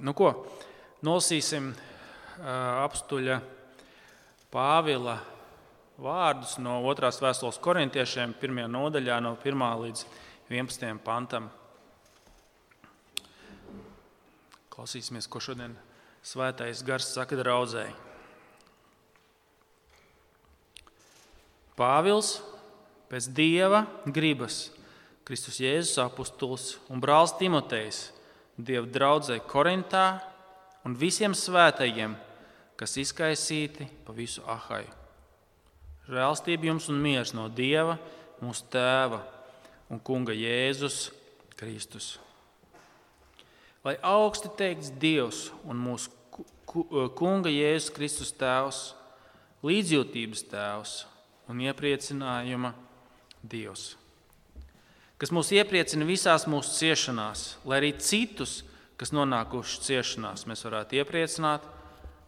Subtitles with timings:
[0.00, 0.30] Nu, ko?
[1.04, 1.74] Nolasīsim
[2.40, 3.34] apstuļa
[4.50, 5.18] Pāvila
[6.00, 10.04] vārdus no otrās vēstules korintiešiem, pirmajā nodaļā, no 1 līdz
[10.48, 11.50] 11 pantam.
[14.72, 15.74] Klausīsimies, ko šodien
[16.24, 17.92] svētais gars saka draudzēji.
[21.76, 22.38] Pāvils
[23.12, 24.70] pēc dieva gribas,
[25.28, 28.00] Kristus Jēzus apustulis un brālis Timotejs,
[28.66, 30.20] Dieva draudzē Korintā
[30.84, 32.16] un visiem svētajiem,
[32.80, 34.88] kas izkaisīti pa visu ahaju.
[36.10, 37.98] Žēlstība jums un miers no Dieva,
[38.40, 39.20] mūsu Tēva
[39.92, 41.10] un Kunga Jēzus
[41.60, 42.14] Kristus.
[43.84, 46.10] Lai augsti teikts Dievs un mūsu
[46.66, 48.82] Kunga Jēzus Kristus Tēvs,
[49.66, 50.96] līdzjūtības Tēvs
[51.50, 52.72] un iepriecinājuma
[53.42, 53.94] Dievs,
[55.20, 58.62] kas mūs iepriecina visās mūsu ciešanās, lai arī citus,
[59.00, 61.66] kas nonākuši ciešanās, mēs varētu iepriecināt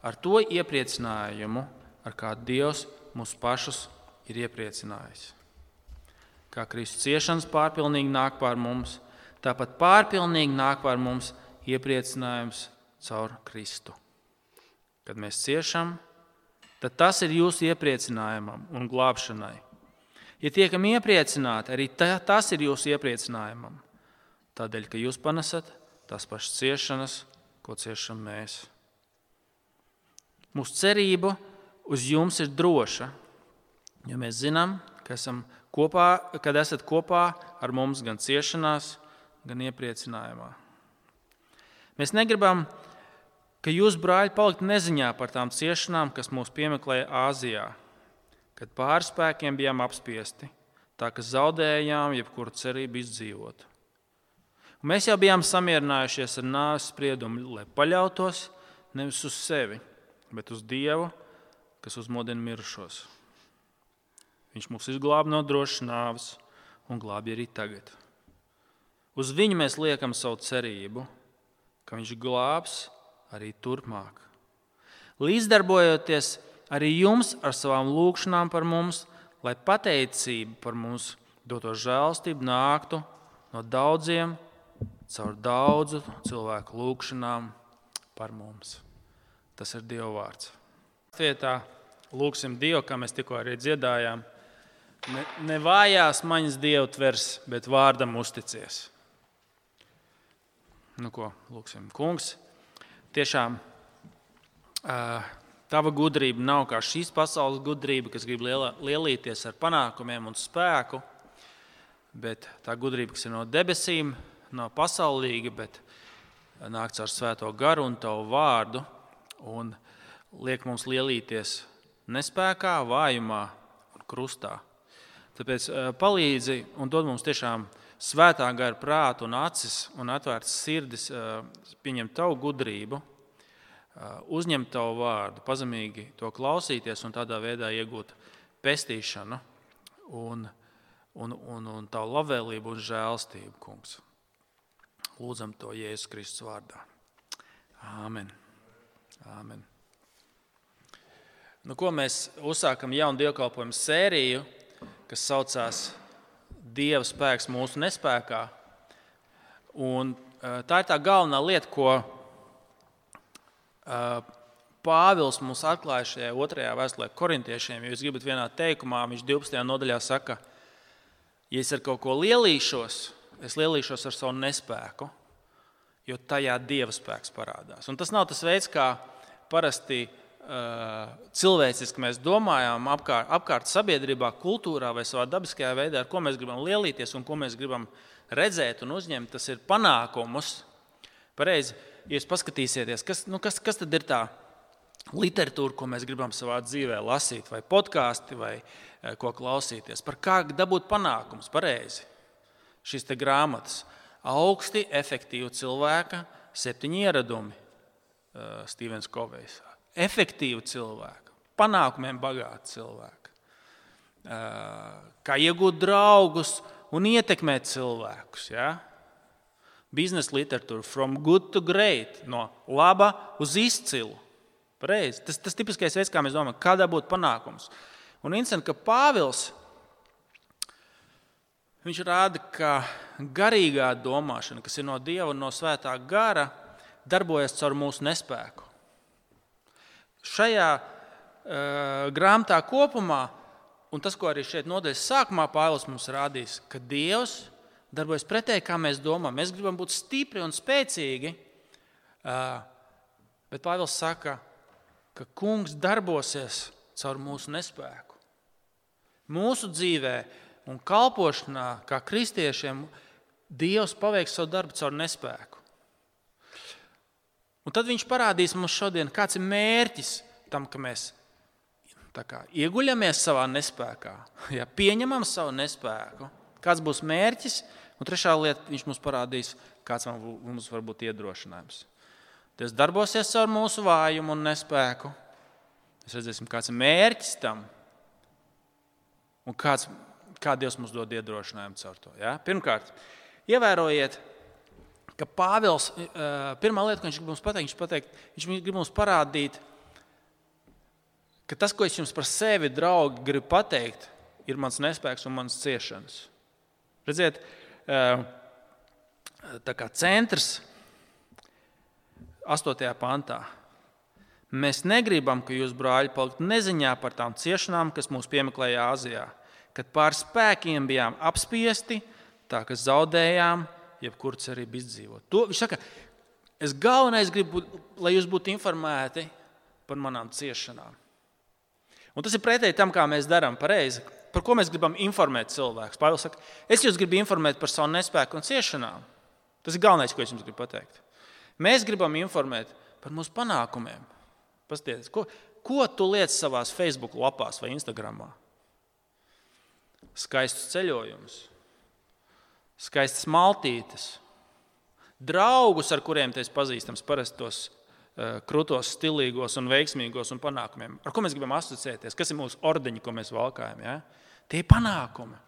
[0.02, 1.64] ar to iepriecinājumu,
[2.04, 2.84] ar kādu Dievs
[3.16, 3.86] mūs pašus
[4.28, 5.30] ir iepriecinājis.
[6.52, 8.98] Kā Kristus ciešanas pārpilnīgi nāk pār mums,
[9.44, 11.32] tāpat pārpilnīgi nāk pār mums
[11.68, 12.66] iepriecinājums
[13.06, 13.94] caur Kristu.
[15.08, 15.96] Kad mēs ciešam,
[16.82, 19.56] tad tas ir jūsu iepriecinājumam un glābšanai.
[20.42, 23.76] Ja tiekam iepriecināti, arī tā, tas ir jūsu iepriecinājumam.
[24.58, 25.68] Tādēļ, ka jūs panesat
[26.10, 27.14] tās pašas ciešanas,
[27.62, 28.64] ko ciešam mēs.
[30.52, 31.36] Mūsu cerība
[31.88, 33.08] uz jums ir droša,
[34.10, 34.76] jo mēs zinām,
[35.06, 36.08] ka esam kopā,
[36.42, 37.30] kad esat kopā
[37.62, 38.96] ar mums gan ciešanās,
[39.46, 40.50] gan iepriecinājumā.
[42.02, 42.66] Mēs negribam
[43.62, 47.68] ka jūs, brāļi, palikt neziņā par tām ciešanām, kas mūs piemeklēja Āzijā,
[48.58, 50.48] kad pārspēkiem bijām apspiesti,
[51.00, 53.64] tā ka zaudējām jebkuru cerību izdzīvot.
[54.82, 58.48] Un mēs jau bijām samierinājušies ar nāves spriedumu, lai paļautos
[58.98, 59.78] nevis uz sevi,
[60.34, 61.08] bet uz Dievu,
[61.82, 63.04] kas uzmodina mirušos.
[64.52, 66.26] Viņš mūs izglāba no drošas nāves
[66.90, 67.88] un glābj arī tagad.
[69.16, 71.04] Uz viņu mēs liekam savu cerību,
[71.84, 72.76] ka viņš glābs
[73.32, 74.20] arī turpmāk.
[75.22, 76.36] Līdzdarbojoties
[76.72, 79.04] arī jums ar savām lūgšanām par mums,
[79.44, 81.12] lai pateicība par mums
[81.48, 83.02] doto žēlstību nāktu
[83.52, 84.36] no daudziem,
[85.12, 87.50] caur daudzu cilvēku lūgšanām
[88.16, 88.78] par mums.
[89.58, 90.52] Tas ir Dieva vārds.
[91.18, 91.58] Vietā
[92.16, 94.22] lūgsim Dievu, kā mēs tikko arī dziedājām.
[95.12, 98.86] Ne, ne vājās maņas Dievu tvers, bet vārdam uzticies.
[101.02, 102.36] Nu ko, lūgsim, kungs!
[103.12, 103.58] tiešām
[105.72, 111.00] tava gudrība nav kā šīs pasaules gudrība, kas grib lielā, lielīties ar panākumiem un spēku,
[112.12, 114.12] bet tā gudrība, kas ir no debesīm,
[114.52, 115.80] nav pasaulīga, bet
[116.68, 118.82] nāks ar svēto garu un tavu vārdu
[119.48, 119.72] un
[120.44, 121.62] liek mums lielīties
[122.12, 123.42] nespējā, vājumā
[123.96, 124.58] un krustā.
[125.38, 127.64] Tāpēc palīdzi un dod mums tiešām
[128.02, 131.08] svētā gara prātu un acis un atvērtas sirdis,
[131.80, 133.00] pieņemt tavu gudrību,
[134.32, 138.14] uzņemt tavu vārdu, pazemīgi to klausīties un tādā veidā iegūt
[138.64, 139.38] pestīšanu
[140.16, 140.46] un,
[141.14, 143.98] un, un, un tavu labvēlību un žēlstību, kungs.
[145.20, 146.80] Lūdzam to Jēzus Kristus vārdā.
[148.00, 148.30] Āmen.
[149.36, 149.60] Āmen.
[151.62, 154.40] Nu, ko mēs uzsākam jaunu dievkalpojumu sēriju,
[155.10, 155.82] kas saucās
[156.72, 158.46] Dieva spēks mūsu nespējā.
[159.76, 162.00] Un, tā ir tā galvenā lieta, ko
[164.82, 167.84] Pāvils mums atklāja šajā otrajā vēstulē korintiešiem.
[167.84, 169.58] Ja jūs gribat vienā teikumā, viņš 12.
[169.66, 170.38] nodaļā saka,
[171.50, 172.96] ja es ar kaut ko lielīšos,
[173.46, 175.10] es lielīšos ar savu nespēku,
[176.10, 177.86] jo tajā dieva spēks parādās.
[177.90, 178.96] Un tas nav tas veids, kā
[179.52, 180.08] parasti
[181.38, 186.64] cilvēciski mēs domājam apkārt, apkārt sabiedrībā, kultūrā vai savā dabiskajā veidā, ar ko mēs gribam
[186.66, 187.86] lielīties un ko mēs gribam
[188.34, 189.30] redzēt un uzņemt.
[189.36, 190.64] Tas ir panākumus.
[191.38, 191.76] Pareizi,
[192.06, 194.24] ja jūs paskatīsieties, kas, nu, kas, kas tad ir tā
[195.16, 198.54] literatūra, ko mēs gribam savā dzīvē lasīt, vai podkāstu, vai
[199.18, 202.06] ko klausīties, par kā dabūt panākumus, pareizi.
[202.86, 203.82] Šīs grāmatas
[204.26, 206.24] augsti efektīvi cilvēka
[206.54, 209.60] septiņi ieradumi, uh, Stevens Kovejs
[209.98, 213.32] efektīvu cilvēku, panākumiem bagātu cilvēku,
[215.26, 216.60] kā iegūt draugus
[216.94, 218.48] un ietekmēt cilvēkus.
[218.54, 218.68] Ja?
[219.92, 223.12] Biznesa literatūra, from good to great, no laba
[223.42, 224.16] uz izcilu.
[224.80, 225.20] Pareiz.
[225.22, 227.68] Tas ir tipiskais veids, kā mēs domājam, kādā būtu panākums.
[228.24, 229.50] Un interesanti, ka Pāvils
[231.86, 232.72] viņš rāda, ka
[233.34, 236.48] garīgā domāšana, kas ir no Dieva un no Svētā gara,
[237.06, 238.66] darbojas caur mūsu nespēku.
[240.22, 243.26] Šajā uh, grāmatā kopumā,
[243.92, 247.51] un tas, ko arī šeit nodaļas sākumā Pāvils mums rādīs, ka Dievs
[247.94, 249.36] darbojas pretēji, kā mēs domājam.
[249.38, 251.34] Mēs gribam būt stipri un spēcīgi,
[253.52, 254.38] bet Pāvils saka,
[255.16, 258.18] ka Kungs darbosies caur mūsu nespēku.
[259.32, 260.16] Mūsu dzīvē
[260.70, 262.86] un kalpošanā, kā kristiešiem,
[263.52, 265.58] Dievs paveiks savu darbu caur nespēku.
[267.68, 270.12] Un tad viņš parādīs mums šodien, kāds ir mērķis
[270.50, 271.10] tam, ka mēs
[272.16, 274.14] kā, ieguļamies savā nespējā,
[274.58, 276.30] ja pieņemam savu nespēku.
[276.62, 277.62] Kāds būs mērķis?
[278.00, 279.52] Un trešā lieta, viņš mums parādīs,
[279.86, 281.84] kāds mums var būt iedrošinājums.
[282.58, 285.10] Tas darbosies caur mūsu vājumu un nespēku.
[286.02, 287.62] Mēs redzēsim, kāds ir mērķis tam
[289.46, 289.86] un kāds,
[290.42, 292.12] kā Dievs mums dod iedrošinājumu caur to.
[292.18, 292.34] Ja?
[292.42, 292.90] Pirmkārt,
[293.50, 294.18] ievērojiet,
[295.18, 295.90] ka Pāvils,
[296.62, 299.60] pirmā lieta, ko viņš grib mums pateikt, viņš, pateikt, viņš grib mums parādīt,
[301.46, 304.08] ka tas, ko es jums par sevi, draugi, gribu pateikt,
[304.50, 306.24] ir mans nespēks un mans ciešanas.
[307.08, 307.40] Redziet,
[309.66, 310.60] tā kā centrs
[312.46, 312.94] 8.
[312.98, 313.40] pantā.
[314.52, 319.24] Mēs negribam, ka jūs, brāļi, paliktu neziņā par tām ciešanām, kas mūs piemeklēja Āzijā,
[319.72, 322.02] kad pār spēkiem bijām apspiesti,
[322.52, 323.64] tā ka zaudējām
[324.04, 325.24] jebkuru cerību izdzīvot.
[325.32, 325.78] To viņš saka,
[326.60, 327.64] es galvenais gribu,
[328.02, 329.24] lai jūs būtu informēti
[329.88, 330.98] par manām ciešanām.
[332.12, 334.04] Un tas ir pretēji tam, kā mēs darām pareizi.
[334.32, 336.00] Par ko mēs gribam informēt cilvēkus?
[336.00, 336.40] Pāvils saka,
[336.72, 339.04] es jūs gribu informēt par savu nespēku un ciešanām.
[339.62, 341.02] Tas ir galvenais, ko es jums gribu pateikt.
[341.62, 344.00] Mēs gribam informēt par mūsu panākumiem.
[344.70, 345.26] Pasties, ko,
[345.66, 348.24] ko tu liec savā Facebook lapās vai Instagram?
[350.16, 351.36] Skaistus ceļojumus,
[352.80, 354.06] skaistas maltītes,
[355.22, 357.60] draugus, ar kuriem te pazīstams, parasti tos
[358.48, 360.98] krūtos, stilīgos un veiksmīgos un panākumiem.
[361.06, 362.16] Ar ko mēs gribam asociēties?
[362.18, 363.80] Kas ir mūsu ordeņi, ko mēs valkājam?
[363.84, 363.98] Ja?
[364.52, 365.38] Tie ir panākumi.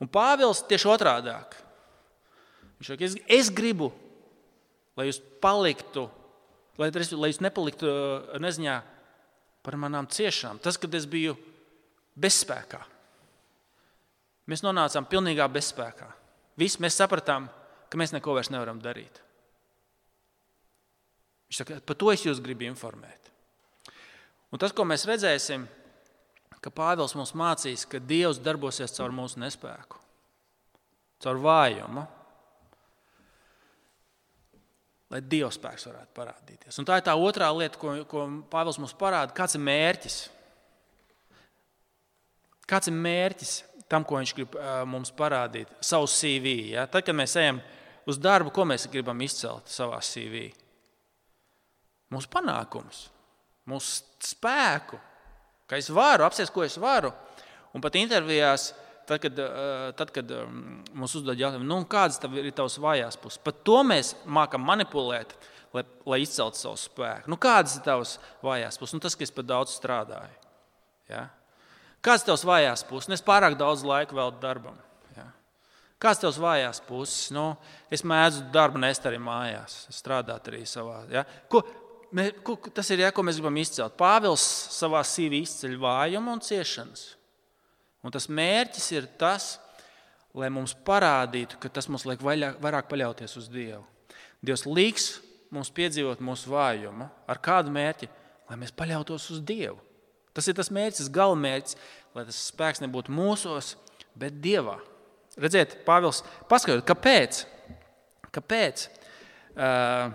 [0.00, 1.34] Un Pāvils tieši otrādi.
[2.80, 3.92] Viņš saka, es, es gribu
[5.00, 6.06] lai jūs paliktu,
[6.80, 8.76] lai, lai jūs nepaliktu uh, neziņā
[9.64, 10.60] par manām ciešanām.
[10.62, 11.36] Tas, kad es biju
[12.20, 12.80] bezspēkā,
[14.50, 16.10] mēs nonācām pilnīgā bezspēkā.
[16.60, 17.48] Visi mēs sapratām,
[17.88, 19.22] ka mēs neko vairs nevaram darīt.
[21.50, 23.30] Viņš saka, par to es jūs gribu informēt.
[24.50, 25.66] Un tas, ko mēs redzēsim,
[26.62, 29.98] ka Pāvils mums mācīs, ka Dievs darbosies caur mūsu nespēku,
[31.22, 32.06] caur vājumu
[35.10, 36.78] lai Dieva spēks varētu parādīties.
[36.78, 39.34] Un tā ir tā otrā lieta, ko, ko Pāvils mums parāda.
[39.34, 40.20] Kāds ir mērķis?
[42.70, 43.54] Kāds ir mērķis
[43.90, 44.54] tam, ko viņš grib
[44.86, 45.70] mums parādīt?
[45.82, 46.54] Savu CV.
[46.76, 46.86] Ja?
[46.86, 47.58] Tad, kad mēs ejam
[48.06, 50.46] uz darbu, ko mēs gribam izcelt savā CV?
[52.10, 53.04] Mūsu panākumus,
[53.70, 54.02] mūsu
[54.32, 54.98] spēku,
[55.70, 57.12] ka es varu apsēst, ko es varu.
[57.74, 58.72] Un pat intervijās
[59.10, 63.40] Tad, kad, eh, tad, kad um, mums uzdod jautājumu, nu, kādas ir tavas vājās puses,
[63.42, 65.32] pat to mēs mākam manipulēt,
[65.74, 67.26] lai, lai izceltu savu spēku.
[67.32, 68.94] Nu, kādas ir tavas vājās puses?
[68.94, 70.36] Nu, tas, ka es par daudz strādāju.
[71.10, 71.24] Ja?
[71.98, 73.10] Kādas ir tavas vājās puses?
[73.10, 74.78] Nu, es pārāk daudz laika veltu darbam.
[75.16, 75.26] Ja?
[75.98, 77.32] Kādas ir tavas vājās puses?
[77.34, 77.48] Nu,
[77.90, 81.00] es mēdzu darbu nest arī mājās, strādāt arī savā.
[81.10, 81.26] Ja?
[81.50, 81.64] Ko,
[82.16, 83.96] mē, ko, tas ir, ja, ko mēs gribam izcelt.
[83.98, 87.04] Pāvils savā sīvī izceļ vājumu un ciešanas.
[88.04, 89.52] Un tas mērķis ir tas,
[90.36, 93.82] lai mums parādītu, ka tas mums liek vairāk paļauties uz Dievu.
[94.40, 95.10] Dievs liks
[95.52, 97.10] mums piedzīvot mūsu vājumu.
[97.28, 98.08] Ar kādu mērķi?
[98.50, 99.78] Lai mēs paļautos uz Dievu.
[100.34, 101.76] Tas ir tas mērķis, tas galamērķis,
[102.14, 103.74] lai tas spēks nebūtu mūsos,
[104.18, 104.78] bet Dievā.
[105.40, 107.42] Redziet, Pāvils, paskatieties, kāpēc?
[108.34, 108.86] kāpēc?
[109.54, 110.12] Uh,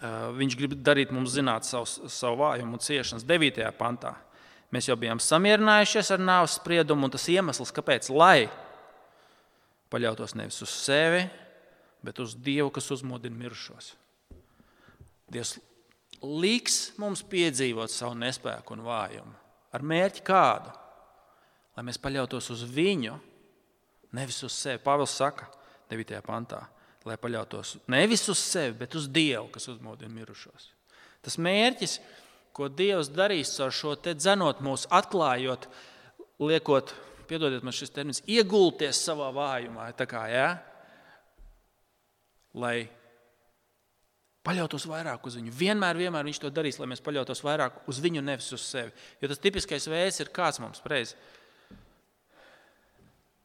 [0.00, 3.62] viņš grib darīt mums zināt savu, savu vājumu un ciešanas 9.
[3.78, 4.14] pantā.
[4.74, 8.48] Mēs jau bijām samierinājušies ar nāves spriedumu, un tas iemesls, kāpēc, lai
[9.92, 11.22] paļautos nevis uz sevi,
[12.04, 13.92] bet uz Dievu, kas uzmodina mirušos.
[15.30, 15.56] Dievs
[16.24, 19.36] liks mums piedzīvot savu nespēku un vājumu.
[19.74, 20.74] Ar mērķi kādu?
[21.74, 23.16] Lai mēs paļautos uz viņu,
[24.14, 24.82] nevis uz sevi.
[24.82, 25.48] Pāvils saka,
[25.90, 26.20] 9.
[26.26, 26.60] pantā,
[27.04, 30.70] lai paļautos nevis uz sevi, bet uz Dievu, kas uzmodina mirušos.
[31.24, 31.98] Tas mērķis
[32.54, 35.66] ko Dievs darīs ar šo te dzenot mūs, atklājot,
[36.42, 36.94] liekot,
[37.28, 40.48] piedodiet man šis termins, iegulties savā vājumā, kā, ja?
[42.54, 42.86] lai
[44.46, 45.50] paļautos vairāk uz viņu.
[45.58, 48.94] Vienmēr, vienmēr viņš to darīs, lai mēs paļautos vairāk uz viņu, nevis uz sevi.
[49.18, 51.16] Jo tas tipiskais veids ir kāds mums reiz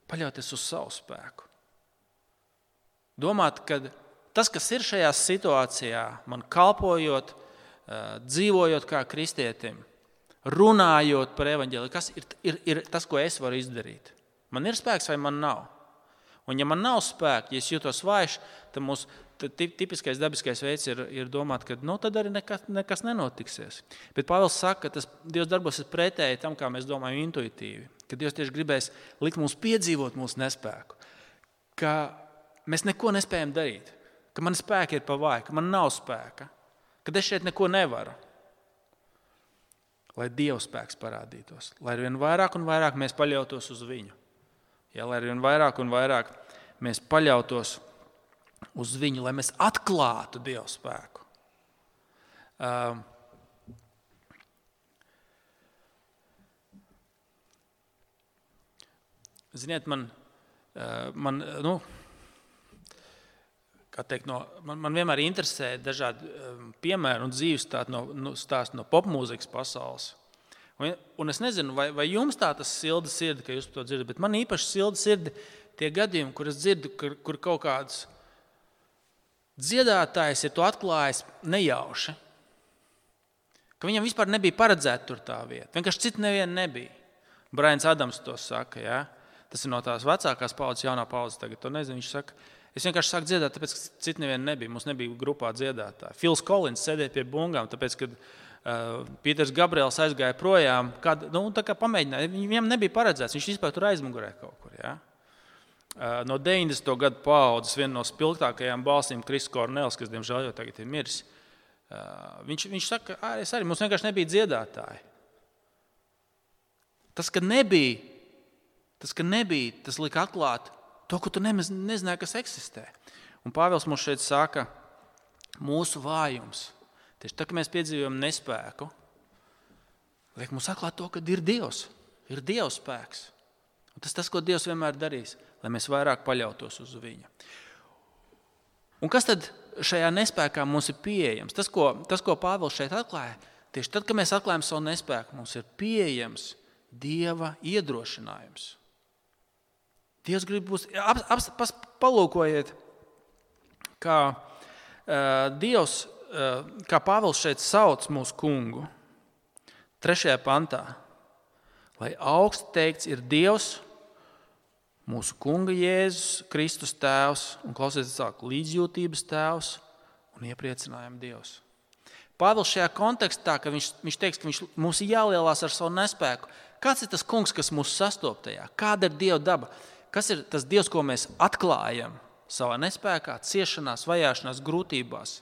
[0.09, 1.48] paļauties uz savu spēku.
[3.19, 3.81] Domāt, ka
[4.35, 7.35] tas, kas ir šajā situācijā, man kalpojot,
[8.23, 9.79] dzīvojot kā kristietim,
[10.49, 14.13] runājot par evaņģēliju, kas ir, ir, ir tas, ko es varu izdarīt.
[14.55, 15.65] Man ir spēks vai man nav?
[16.49, 18.39] Un, ja man nav spēka, ja es jūtos vājš,
[18.73, 19.09] tad mūsu
[19.39, 23.83] tipiskais dabiskais veids ir, ir domāt, ka nu, tad arī nekas, nekas nenotiksies.
[24.17, 27.85] Bet Pāvils saka, ka tas Dievs darbosies pretēji tam, kā mēs domājam, intuitīvi.
[28.09, 28.89] Ka Dievs tieši gribēs
[29.23, 30.97] likt mums piedzīvot mūsu nespēku,
[31.79, 31.93] ka
[32.69, 33.91] mēs neko nespējam darīt,
[34.33, 36.49] ka man spēki ir pa vāju, ka man nav spēka,
[37.03, 38.13] ka es šeit neko nevaru
[40.19, 44.15] lai Dieva spēks parādītos, lai ar vien vairāk un vairāk mēs paļautos uz Viņu.
[44.95, 46.31] Ja, lai ar vien vairāk un vairāk
[46.83, 47.77] mēs paļautos
[48.79, 51.23] uz Viņu, lai mēs atklātu Dieva spēku.
[52.59, 52.99] Uh,
[59.59, 60.03] Ziniet, man,
[61.17, 61.71] man nu,
[63.95, 68.77] teikt, no, man, man vienmēr interesē dažādi um, piemēri un dzīves stāsti no, nu, stāst
[68.77, 70.13] no popmūzikas pasaules.
[70.79, 74.07] Un, un es nezinu, vai, vai jums tā tas silda sirdi, ka jūs to dzirdat,
[74.13, 75.33] bet man īpaši silda sirdi
[75.79, 78.05] tie gadījumi, kur es dzirdu, kur, kur kaut kāds
[79.59, 82.15] dziedātājs ir to atklājis nejauši.
[83.79, 85.71] Ka viņam vispār nebija paredzēta tur tā vieta.
[85.75, 86.91] Vienkārši citu nevienu nebija.
[87.55, 88.81] Brains Adams to saka.
[88.83, 88.99] Ja?
[89.49, 91.39] Tas ir no tās vecākās paudzes, jaunā paudzes.
[91.41, 91.99] Tagad to nezinu.
[91.99, 92.35] Viņš saka,
[92.77, 94.71] Es vienkārši sāku dziedāt, tāpēc, ka citu nevienu nebija.
[94.71, 96.17] Mums nebija grupā dziedātāji.
[96.19, 102.31] Fils Kolins sēdēja pie bungām, tāpēc, kad uh, Pīters Gabriels aizgāja projām, kad, nu, pamēģināja.
[102.35, 104.75] Viņam nebija paredzēts, viņš vispār tur aizmugurē kaut kur.
[104.77, 104.95] Ja?
[105.97, 106.93] Uh, no 90.
[107.01, 111.23] gadu paudzes viena no spilgtākajām balsīm- Kristis Kornels, kas diemžēl jau tagad ir miris.
[111.89, 115.01] Uh, viņš, viņš saka, ka es arī mums vienkārši nebija dziedātāji.
[117.17, 117.97] Tas, ka nebija,
[119.01, 120.69] tas, ka nebija, tas lika atklāt
[121.09, 122.85] To, ko tu nemaz nezināji, kas eksistē.
[123.47, 124.67] Un Pāvils mums šeit saka,
[125.63, 126.69] mūsu vājums,
[127.21, 128.89] tieši tā, ka mēs piedzīvojam nespēku,
[130.39, 131.87] liek mums atklāt to, ka ir Dievs,
[132.29, 133.25] ir Dieva spēks.
[133.95, 137.27] Un tas tas, ko Dievs vienmēr darīs, lai mēs vairāk paļautos uz Viņu.
[139.03, 139.49] Un kas tad
[139.81, 141.55] šajā nespējā mums ir pieejams?
[141.55, 143.37] Tas, ko, tas, ko Pāvils šeit atklāja,
[143.75, 146.53] tieši tad, kad mēs atklājam savu nespēku, mums ir pieejams
[146.89, 148.75] Dieva iedrošinājums.
[150.29, 152.71] Dievs grib būs, ap, ap, palūkojiet,
[154.03, 158.85] kā uh, Dievs, uh, kā Pāvils šeit sauc mūsu kungu.
[159.99, 160.83] Trešajā pantā,
[161.99, 163.79] lai augsts teikts ir Dievs,
[165.09, 169.73] mūsu kunga Jēzus, Kristus tēvs un klausieties, sāk līdzjūtības tēvs
[170.37, 171.57] un iepriecinājuma Dievs.
[172.39, 176.47] Pāvils šajā kontekstā, ka viņš, viņš teiks, ka viņš, mums ir jālielās ar savu nespēku.
[176.79, 178.69] Kāds ir tas kungs, kas mūs sastop tajā?
[178.79, 179.67] Kāda ir Dieva daba?
[180.13, 182.15] Kas ir tas Dievs, ko mēs atklājam
[182.49, 185.35] savā nespējā, ciešanās, vajāšanās, grūtībās?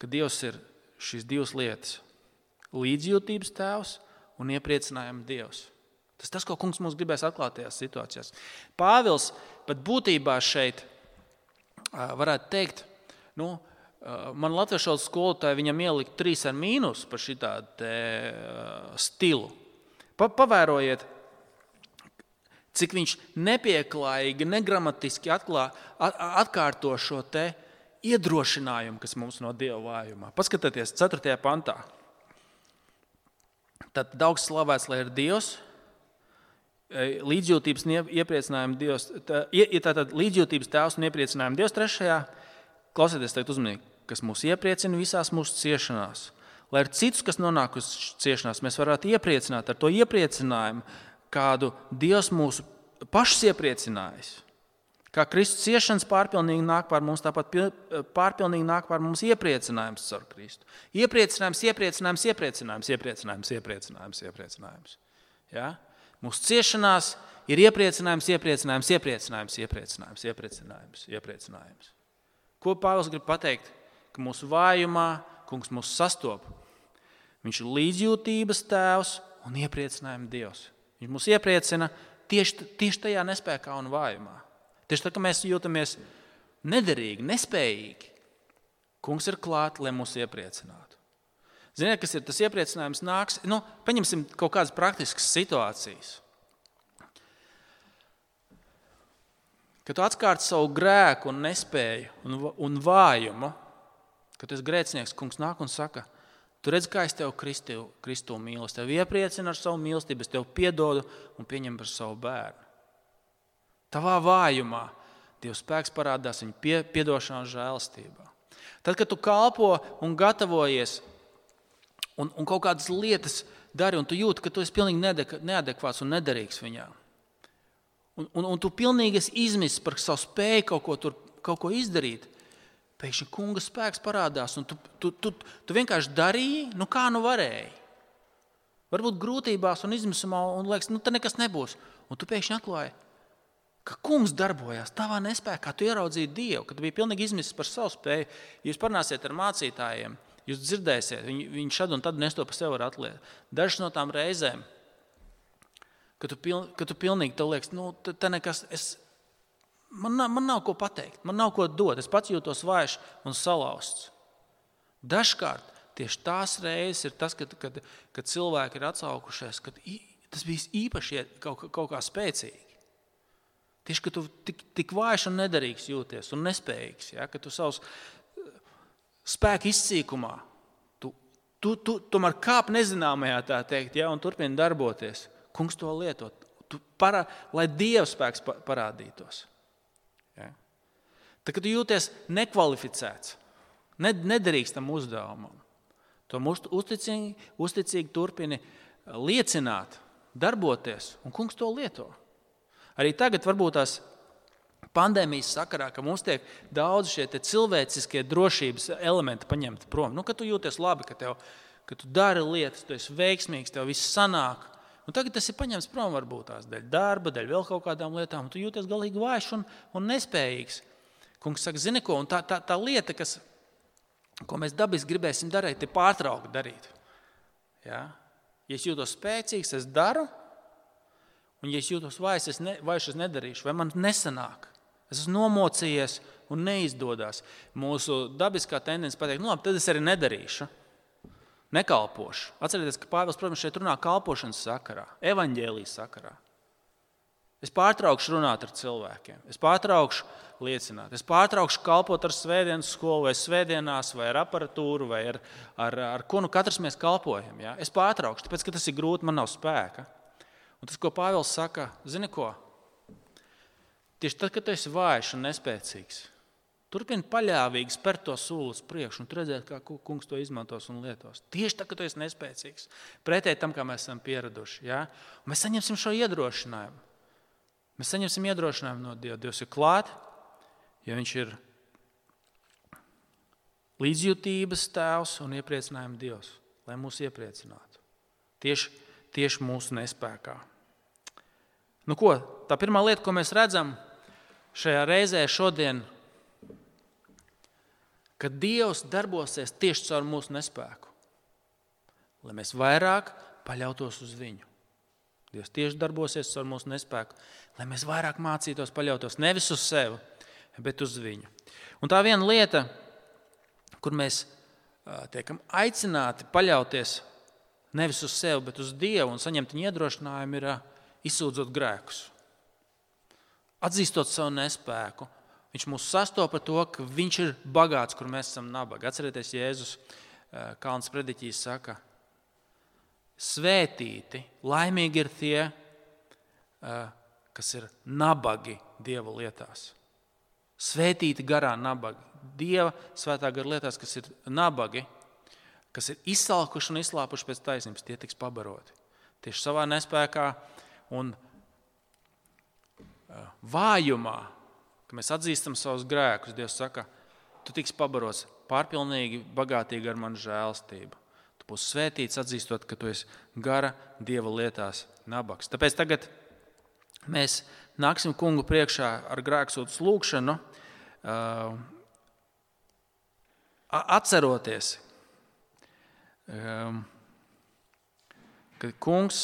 [0.00, 0.58] Ka Dievs ir
[1.00, 1.98] šīs divas lietas-
[2.84, 3.98] līdzjūtības tēvs
[4.40, 5.66] un iepriecinājuma Dievs.
[6.18, 8.32] Tas tas, ko kungs mums gribēs atklāt tajās situācijās.
[8.78, 9.32] Pāvils
[9.66, 10.84] pat būtībā šeit
[11.92, 12.84] varētu teikt,
[13.36, 13.58] nu,
[14.34, 17.90] man latviešu skolotāji viņam ielika trīs ar mīnus par šādu
[18.96, 19.50] stilu.
[20.16, 21.04] Pa, pavērojiet,
[22.74, 27.22] cik viņš nepieklājīgi, negramatiski atklā, atkārto šo
[28.04, 30.32] iedrošinājumu, kas mums no Dieva vājumā.
[30.36, 31.36] Paskatieties, 4.
[31.40, 31.78] pantā.
[33.94, 35.54] Tad daudz slavēts, lai ir Dievs,
[36.90, 39.44] e, līdzjūtības iepriecinājuma Dievs, tā,
[39.86, 42.18] tātad līdzjūtības tēvs un iepriecinājuma Dievs trešajā.
[42.94, 46.28] Klausieties, teikt uzmanīgi, kas mūs iepriecina visās mūsu ciešanās.
[46.74, 47.88] Lai ar citus, kas nonāk uz
[48.22, 50.82] ciešanās, mēs varētu iepriecināt ar to iepriecinājumu,
[51.34, 52.64] kādu Dievs mūsu
[53.12, 54.36] pašs iepriecinājis.
[55.14, 57.52] Kā Kristus ciešanas pārpilnīgi nāk par mums, tāpat
[58.16, 60.66] pārpilnīgi nāk par mums iepriecinājums caur Kristu.
[60.98, 64.22] Iepriecinājums, iepriecinājums, iepriecinājums, iepriecinājums, iepriecinājums.
[64.26, 64.96] iepriecinājums.
[65.54, 65.68] Ja?
[66.24, 67.12] Mūsu ciešanās
[67.46, 71.94] ir iepriecinājums, iepriecinājums, iepriecinājums, iepriecinājums, iepriecinājums, iepriecinājums.
[72.58, 73.70] Ko Pāvils grib pateikt?
[74.14, 76.50] Ka mūsu vājumā kungs mūs sastopa.
[77.46, 80.70] Viņš ir līdzjūtības tēvs un iepriecinājuma dievs.
[81.02, 81.90] Viņš mūs iepriecina
[82.30, 84.34] tieši, tieši tajā nespējā un vājumā.
[84.88, 85.96] Tieši tā, ka mēs jūtamies
[86.68, 88.10] nederīgi, nespējīgi.
[89.04, 90.96] Kungs ir klāts, lai mūs iepriecinātu.
[91.74, 93.02] Ziniet, kas ir tas iepriecinājums?
[93.04, 96.12] Nāks, nu, paņemsim kaut kādas praktiskas situācijas.
[99.84, 103.50] Kad tu atkārti savu grēku, un nespēju un, un vājumu,
[104.40, 106.06] kad tas grēcinieks kungs nāk un saka,
[106.64, 108.64] Tu redz, kā es tevi Kristu, Kristu mīlu.
[108.64, 111.04] Es tevi iepriecinu ar savu mīlestību, es tevi piedodu
[111.36, 112.62] un pieņemu par savu bērnu.
[113.92, 114.86] Tavā vājumā
[115.44, 118.30] Dieva spēks parādās viņa pie, piedošanā un žēlastībā.
[118.84, 121.02] Tad, kad tu kalpo un gatavojies
[122.16, 123.42] un, un kaut kādas lietas
[123.76, 125.02] dari, un tu jūti, ka tu esi pilnīgi
[125.44, 126.86] neadekvāts un nederīgs viņā.
[128.22, 131.72] Un, un, un tu pilnīgi esi izmisis par savu spēju kaut ko, tur, kaut ko
[131.74, 132.24] izdarīt.
[133.02, 137.72] Pēkšņi kunga spēks parādās, un tu, tu, tu, tu vienkārši darīji, nu kā nu varēji.
[138.94, 141.74] Varbūt grūtībās un izmisumā, un liekas, nu tā nekas nebūs.
[142.08, 142.92] Un tu pēkšņi atklāji,
[143.84, 147.90] ka kungs darbojās tavā nespējā, tu ieraudzīji Dievu, kad tu biji pilnīgi izmisis par savu
[147.96, 148.28] spēju.
[148.68, 152.74] Jūs parunāsiet ar mācītājiem, Jūs dzirdēsiet, viņi, viņi šad un tad nes to par sevi
[152.74, 153.32] var atliekt.
[153.54, 154.60] Dažas no tām reizēm,
[156.20, 158.90] kad tu, piln, kad tu pilnīgi te liekas, nu, te nekas, es,
[159.94, 164.10] man, man nav ko pateikt, man nav ko dot, es pats jūtos vājš un salauzts.
[165.04, 167.78] Dažkārt tieši tās reizes ir tas, kad, kad,
[168.14, 169.78] kad cilvēki ir atsaukušies, kad
[170.32, 172.62] tas bija īpaši kaut, kaut kā spēcīgi.
[173.84, 177.82] Tieši, ka tu tik, tik vājš un nederīgs jūties un nespējīgs, ja, ka tu savus
[179.28, 180.32] spēka izcīkumā.
[181.02, 181.12] Tu,
[181.60, 185.28] tu, tu tomēr kāp nezināmajā, tā teikt, ja, un turpini darboties.
[185.54, 186.32] Kungs to lieto,
[186.66, 189.44] tu parā, lai Dieva spēks parādītos.
[191.44, 193.36] Tad, kad jūties nekvalificēts,
[194.00, 195.52] nederīgs tam uzdevumam,
[196.32, 198.58] to uzticīgi, uzticīgi turpini
[199.12, 199.98] liecināt,
[200.34, 202.08] darboties, un kungs to lieto.
[202.98, 203.98] Arī tagad varbūt tās
[204.94, 210.14] pandēmijas sakarā, ka mums tiek daudz šie cilvēciskie drošības elementi paņemti prom.
[210.14, 211.36] Nu, kad tu jūties labi, ka, tev,
[211.88, 214.70] ka tu dari lietas, tu esi veiksmīgs, tev viss sanāk.
[215.04, 218.48] Un tagad tas ir paņemts prom varbūt tās dēļ darba, dēļ vēl kaut kādām lietām.
[218.48, 220.80] Tu jūties galīgi vājš un, un nespējīgs.
[221.44, 223.36] Kungs saka, zini ko, un tā, tā, tā lieta, kas,
[224.48, 226.88] ko mēs dabiski gribēsim darīt, ir pārtraukt darīt.
[227.84, 228.06] Ja?
[228.64, 230.24] Ja es jūtos spēcīgs, es daru,
[231.60, 234.70] un ja es jūtos vājš, es, ne, vājš, es nedarīšu, vai man nesanāk.
[235.12, 236.16] Es esmu nomocījies
[236.52, 237.42] un neizdodas.
[237.76, 240.68] Mūsu dabiskā tendence pateikt, nu, labi, tad es arī nedarīšu.
[241.74, 242.54] Nekalpošu.
[242.64, 246.32] Atcerieties, ka Pāvils protams, šeit runā kalpošanas sakarā, evaņģēlijas sakarā.
[247.64, 250.26] Es pārtraukšu runāt ar cilvēkiem, es pārtraukšu
[250.62, 255.40] liecināt, es pārtraukšu kalpot ar svētdienas skolu, vai svētdienās, vai ar aparatūru, vai ar,
[255.80, 257.58] ar, ar ko nu katrs mēs kalpojam.
[257.62, 257.74] Ja?
[257.80, 260.06] Es pārtraukšu, tāpēc ka tas ir grūti, man nav spēka.
[260.80, 262.52] Un tas, ko Pāvils saka, zini ko?
[264.22, 266.20] Tieši tad, kad esi vājš un nespēcīgs,
[266.94, 271.42] turpini paļāvīgi spērt to soli uz priekšu un redzēt, kā kungs to izmantos un lietos.
[271.52, 272.86] Tieši tad, kad tu esi nespēcīgs,
[273.26, 274.86] pretēji tam, kā mēs esam pieraduši.
[274.86, 275.02] Ja?
[275.50, 277.02] Mēs saņemsim šo iedrošinājumu.
[278.00, 279.36] Mēs saņemsim iedrošinājumu no Dieva.
[279.38, 280.10] Dievs ir klāt,
[281.06, 281.54] ja Viņš ir
[284.02, 286.50] līdzjūtības tēvs un iepriecinājuma Dievs,
[286.88, 288.00] lai mūs iepriecinātu.
[288.64, 288.90] Tieši,
[289.36, 290.56] tieši mūsu nespējā.
[292.08, 292.34] Nu, ko,
[292.68, 293.94] tā pirmā lieta, ko mēs redzam,
[294.76, 296.02] šajā reizē šodien,
[298.40, 301.08] ka Dievs darbosies tieši caur mūsu nespēku,
[302.44, 303.32] lai mēs vairāk
[303.64, 304.66] paļautos uz Viņu.
[305.54, 307.36] Dievs tieši darbosies caur mūsu nespēku,
[307.78, 310.18] lai mēs vairāk mācītos paļauties nevis uz sevi,
[310.82, 311.48] bet uz Viņu.
[312.02, 312.84] Un tā viena lieta,
[314.04, 314.44] kur mēs
[315.32, 317.18] tiekam aicināti paļauties
[317.94, 320.70] nevis uz sevi, bet uz Dievu un saņemt viņa iedrošinājumu, ir
[321.28, 322.24] izsūdzot grēkus
[323.84, 325.28] atzīstot savu nespēku.
[325.74, 329.08] Viņš mūs sastopa ar to, ka viņš ir bagāts, kur mēs esam nabagi.
[329.08, 329.96] Atcerieties, Jēzus
[330.82, 331.96] Kalns prediķīs saka,
[333.34, 335.58] svētīti, laimīgi ir tie,
[337.54, 339.88] kas ir nabagi Dieva lietās.
[340.84, 342.20] Svētīti garā nabagi.
[342.58, 345.04] Dieva svētā gara lietās, kas ir nabagi,
[345.94, 348.92] kas ir izsalkuši un izslāpuši pēc taisnības, tie tiks pabaroti.
[349.44, 350.50] Tieši savā nespējā
[351.16, 351.32] un
[353.74, 354.38] vājumā,
[355.08, 357.06] kad mēs atzīstam savus grēkus, Dievs saka,
[357.64, 361.20] tu tiks pabarots pārpilnīgi, bagātīgi ar manu žēlstību.
[361.60, 365.70] Tu būsi svētīts, atzīstot, ka tu esi gara Dieva lietās nabaks.
[365.72, 366.28] Tāpēc tagad
[367.30, 367.62] mēs
[368.00, 370.58] nāksim kungu priekšā ar grēksūdas lūgšanu,
[374.18, 374.98] atceroties,
[378.82, 379.42] ka kungs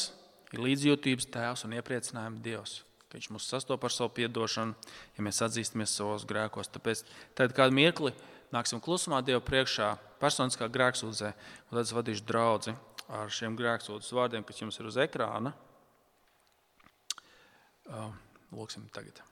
[0.50, 5.96] ir līdzjūtības tēvs un iepriecinājuma dievs Viņš mūs sastopas ar savu atdošanu, ja mēs atzīstamies
[5.98, 6.70] savos grēkos.
[6.70, 7.02] Tāpēc
[7.34, 8.12] tad kādu mirkli
[8.54, 12.76] nāksim klusumā Dieva priekšā, personiskā grēksūdzē, un tad es vadīšu draugu
[13.10, 15.50] ar šiem grēksūdzes vārdiem, kas jums ir uz ekrāna.
[18.50, 19.22] Lūksim tagad.